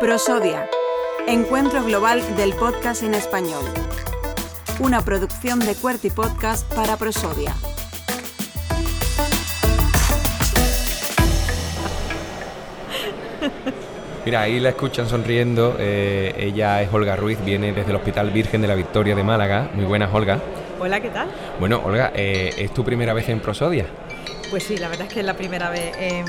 [0.00, 0.68] Prosodia,
[1.26, 3.64] Encuentro Global del Podcast en Español.
[4.80, 7.54] Una producción de Cuerty Podcast para Prosodia.
[14.24, 15.76] Mira, ahí la escuchan sonriendo.
[15.78, 19.70] eh, ella es Olga Ruiz, viene desde el Hospital Virgen de la Victoria de Málaga.
[19.74, 20.38] Muy buenas, Olga.
[20.80, 21.28] Hola, ¿qué tal?
[21.60, 23.86] Bueno, Olga, eh, ¿es tu primera vez en Prosodia?
[24.50, 26.26] Pues sí, la verdad es que es la primera vez en,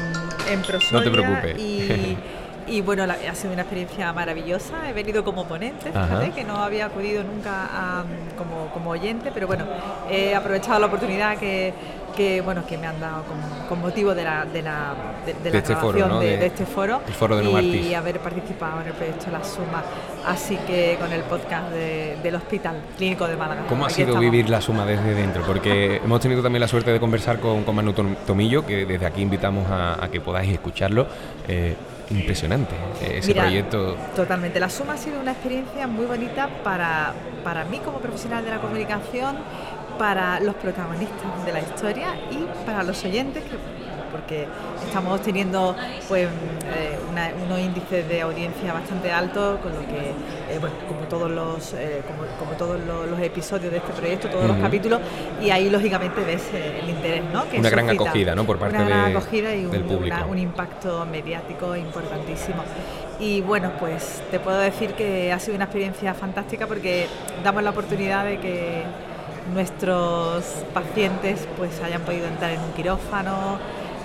[0.49, 0.99] en Prosodia.
[0.99, 1.59] No te preocupes.
[1.59, 2.17] Y,
[2.67, 4.89] y bueno, la- ha sido una experiencia maravillosa.
[4.89, 8.03] He venido como ponente, fíjate, que no había acudido nunca a,
[8.37, 9.65] como, como oyente, pero bueno,
[10.09, 11.73] he aprovechado la oportunidad que,
[12.15, 14.93] que, bueno, que me han dado con, con motivo de la, de la,
[15.25, 16.19] de, de De la este foro, ¿no?
[16.19, 19.83] de, este foro el foro de y haber participado en el proyecto La Suma,
[20.25, 23.65] así que con el podcast de- del Hospital Clínico de Málaga.
[23.67, 24.21] ¿Cómo ha sido estamos.
[24.31, 25.43] vivir la suma desde dentro?
[25.45, 29.05] Porque hemos tenido también la suerte de conversar con, con Manu Tom- Tomillo, que desde
[29.05, 31.05] aquí invitamos a, a que podáis escucharlo.
[31.47, 31.75] Eh,
[32.11, 33.95] impresionante eh, ese Mira, proyecto.
[34.15, 34.59] Totalmente.
[34.59, 38.59] La suma ha sido una experiencia muy bonita para, para mí como profesional de la
[38.59, 39.37] comunicación,
[39.97, 43.84] para los protagonistas de la historia y para los oyentes, que-
[44.15, 44.47] porque
[44.87, 45.75] estamos teniendo
[46.07, 50.09] pues, eh, una- unos índices de audiencia bastante altos, con lo que,
[50.55, 54.47] eh, como todos los eh, como, como todos los, los episodios de este proyecto, todos
[54.47, 55.01] los capítulos,
[55.41, 57.47] y ahí lógicamente ves el interés, ¿no?
[57.49, 58.03] Que Una gran suscita.
[58.09, 58.43] acogida, ¿no?
[58.45, 60.15] Por parte una gran de- acogida y del un, público.
[60.15, 62.63] una- un impacto mediático importantísimo.
[63.19, 67.07] Y bueno, pues te puedo decir que ha sido una experiencia fantástica porque
[67.43, 68.83] damos la oportunidad de que
[69.53, 70.43] nuestros
[70.73, 73.57] pacientes pues hayan podido entrar en un quirófano,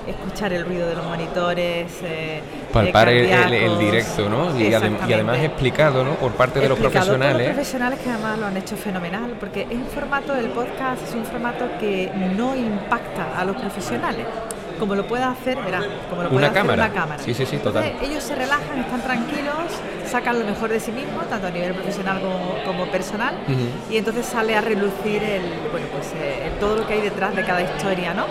[0.06, 2.40] escuchar el ruido de los monitores, eh,
[2.72, 4.56] Palpar el, el- el directo, ¿no?
[4.58, 6.14] Y, adem- y además explicado, ¿no?
[6.14, 7.46] Por parte de los Explicado por profesionales.
[7.48, 11.14] los profesionales que además lo han hecho fenomenal, porque es un formato del podcast, es
[11.14, 14.26] un formato que no impacta a los profesionales.
[14.78, 16.84] Como lo puede hacer, verá, como lo puede Una hacer cámara.
[16.86, 17.22] una cámara.
[17.22, 17.84] Sí, sí, sí, total.
[17.84, 19.54] Entonces, ellos se relajan, están tranquilos,
[20.10, 23.92] sacan lo mejor de sí mismos, tanto a nivel profesional como, como personal, Ujú.
[23.92, 27.44] y entonces sale a relucir el, bueno, pues, eh, todo lo que hay detrás de
[27.44, 28.24] cada historia, ¿no?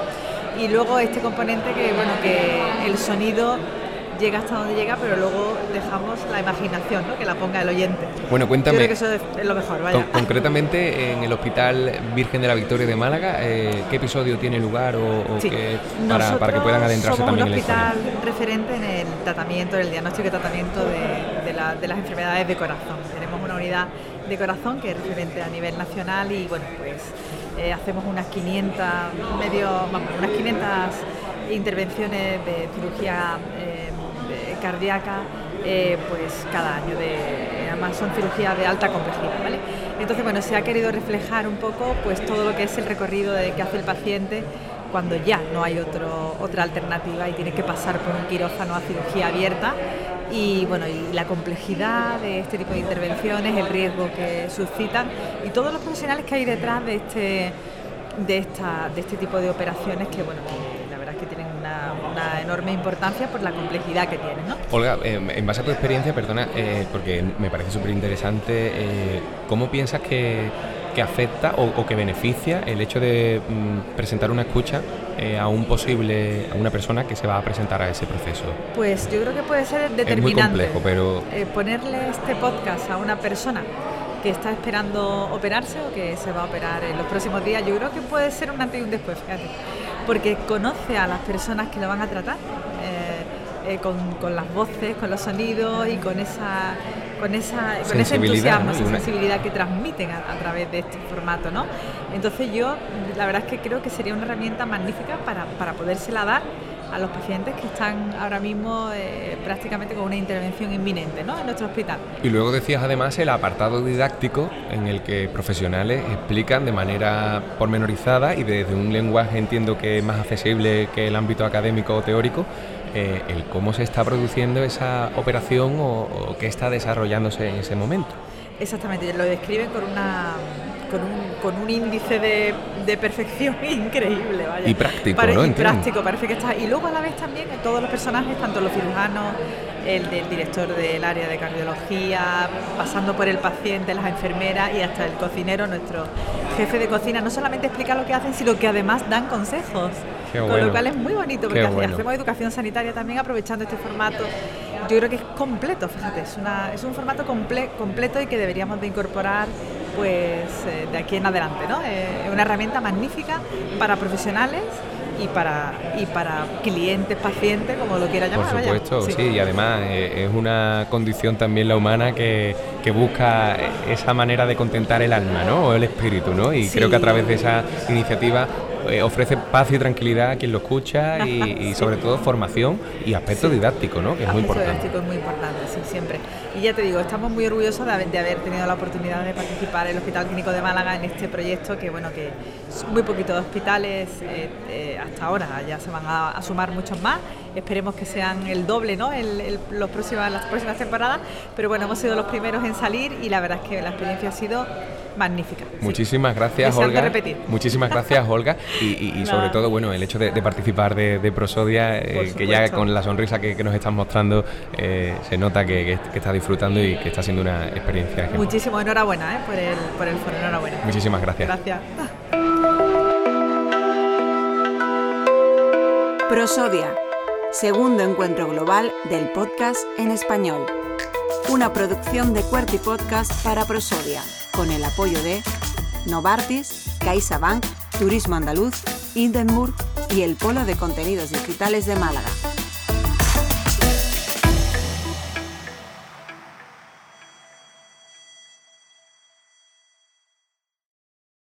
[0.58, 3.58] Y luego este componente que, bueno, que el sonido
[4.20, 7.18] llega hasta donde llega, pero luego dejamos la imaginación, ¿no?
[7.18, 8.06] Que la ponga el oyente.
[8.30, 8.76] Bueno, Yo cuéntame.
[8.78, 9.94] creo que eso es, lo mejor, vaya.
[10.04, 14.60] Con- concretamente, en el Hospital Virgen de la Victoria de Málaga, eh, ¿qué episodio tiene
[14.60, 15.50] lugar o, o Sí.
[15.50, 15.78] qué-
[16.10, 17.94] para, para que puedan adentrarse somos también en historia?
[17.94, 21.98] hospital referente en el tratamiento, en el diagnóstico y tratamiento de, de la- de las
[22.00, 22.98] enfermedades de corazón.
[23.14, 23.88] Tenemos una unidad
[24.28, 26.98] de corazón que es referente a nivel nacional y bueno, pues
[27.58, 28.86] eh, hacemos unas 500,
[29.40, 29.70] medio,
[30.20, 30.66] unas 500
[31.52, 33.90] intervenciones de cirugía eh,
[34.62, 35.22] cardíaca
[35.66, 39.60] eh, pues cada año de además son cirugías de alta complejidad ¿vale?
[40.00, 43.36] entonces bueno se ha querido reflejar un poco pues todo lo que es el recorrido
[43.56, 44.44] que hace el paciente
[44.92, 48.80] cuando ya no hay otro, otra alternativa y tiene que pasar por un quirófano a
[48.82, 49.74] cirugía abierta
[50.32, 55.08] y bueno y la complejidad de este tipo de intervenciones el riesgo que suscitan
[55.46, 57.52] y todos los profesionales que hay detrás de este
[58.28, 60.42] de esta de este tipo de operaciones que bueno
[60.90, 64.56] la verdad es que tienen una, enorme importancia por la complejidad que tienen ¿no?
[64.72, 69.22] Olga, eh, en base a tu experiencia, perdona, eh, porque me parece súper interesante, eh,
[69.48, 70.50] ¿cómo piensas que,
[70.94, 74.82] que afecta o, o que beneficia el hecho de mm, presentar una escucha
[75.18, 78.46] eh, a un posible, a una persona que se va a presentar a ese proceso?
[78.76, 80.42] Pues yo creo que puede ser Es muy determinante.
[80.68, 83.62] complejo, pero Eh, ponerle este podcast a una persona
[84.24, 87.76] que está esperando operarse o que se va a operar en los próximos días, yo
[87.78, 89.44] creo que puede ser un antes y un después, fíjate,
[90.06, 92.36] porque conoce a las personas que lo van a tratar.
[93.68, 96.74] eh, con, con las voces, con los sonidos y con esa
[97.20, 101.52] con esa con ese entusiasmo, esa sensibilidad que transmiten a, a través de este formato,
[101.52, 101.66] ¿no?
[102.14, 102.76] Entonces yo
[103.18, 106.42] la verdad es que creo que sería una herramienta magnífica para, para podérsela dar
[106.92, 111.38] a los pacientes que están ahora mismo eh, prácticamente con una intervención inminente ¿no?
[111.38, 111.98] en nuestro hospital.
[112.24, 118.36] Y luego decías además el apartado didáctico en el que profesionales explican de manera pormenorizada
[118.36, 122.46] y desde un lenguaje entiendo que es más accesible que el ámbito académico o teórico,
[122.96, 127.76] eh, el cómo se está produciendo esa operación o, o qué está desarrollándose en ese
[127.76, 128.10] momento.
[128.60, 130.34] Exactamente, lo describen con una
[130.92, 132.52] con un, con un índice de,
[132.86, 134.68] de perfección increíble, vaya.
[134.68, 135.44] Y práctico, Pare- ¿no?
[135.44, 135.72] Y Entiendo.
[135.72, 136.56] práctico, parece que está.
[136.56, 139.34] Y luego a la vez también todos los personajes, tanto los cirujanos,
[139.86, 145.06] el del director del área de cardiología, pasando por el paciente, las enfermeras y hasta
[145.06, 146.06] el cocinero, nuestro
[146.58, 149.92] jefe de cocina, no solamente explica lo que hacen, sino que además dan consejos.
[150.32, 151.94] Qué Con lo cual es muy bonito porque bueno.
[151.94, 154.24] hacemos educación sanitaria también aprovechando este formato.
[154.90, 158.38] Yo creo que es completo, fíjate, es, una, es un formato comple- completo y que
[158.38, 159.48] deberíamos de incorporar
[159.96, 161.82] pues eh, de aquí en adelante, ¿no?
[161.84, 163.40] Eh, Es una herramienta magnífica
[163.78, 164.62] para profesionales
[165.22, 168.52] y para, y para clientes, pacientes, como lo quiera llamar.
[168.54, 169.22] Por supuesto, sí.
[169.34, 173.58] y además eh, es una condición también la humana que, que, busca
[173.90, 175.68] esa manera de contentar el alma, ¿no?
[175.68, 176.54] O el espíritu, ¿no?
[176.54, 178.48] Y creo que a través de esa iniciativa
[178.88, 183.50] eh, ofrece paz y tranquilidad a quien lo escucha y, sobre todo formación y aspecto
[183.50, 184.18] didáctico, ¿no?
[184.18, 184.72] Que es muy importante.
[184.72, 186.20] didáctico es muy importante, sí, siempre.
[186.58, 189.34] Y ya te digo, estamos muy orgullosos de haber, de haber tenido la oportunidad de
[189.34, 192.30] participar en el Hospital Clínico de Málaga en este proyecto que, bueno, que
[192.92, 197.20] muy poquitos hospitales eh, eh, hasta ahora, ya se van a, sumar muchos más.
[197.56, 199.12] Esperemos que sean el doble, ¿no?
[199.12, 201.20] El, los próximos, las próximas temporadas.
[201.56, 204.30] Pero bueno, hemos sido los primeros en salir y la verdad es que la experiencia
[204.30, 204.66] ha sido
[205.20, 205.66] magnífica.
[205.82, 207.02] Muchísimas gracias, Olga.
[207.02, 207.38] Repetir.
[207.48, 208.58] Muchísimas gracias, Olga.
[208.82, 213.04] Y, sobre todo, bueno, el hecho de, participar de, Prosodia, eh, que ya con la
[213.04, 214.46] sonrisa que, nos estás mostrando
[214.78, 218.32] eh, se nota que, está disfrutando y que está siendo una experiencia.
[218.36, 220.78] Muchísimo enhorabuena eh, por, el, por el foro, enhorabuena.
[220.86, 221.48] Muchísimas gracias.
[221.48, 221.80] Gracias.
[226.30, 226.96] Prosodia,
[227.52, 230.66] segundo encuentro global del podcast en español.
[231.50, 234.22] Una producción de Cuerti Podcast para Prosodia
[234.60, 235.42] con el apoyo de
[236.06, 237.66] Novartis, CaixaBank,
[237.98, 238.76] Turismo Andaluz,
[239.16, 239.74] Hindenburg
[240.14, 242.28] y el Polo de Contenidos Digitales de Málaga.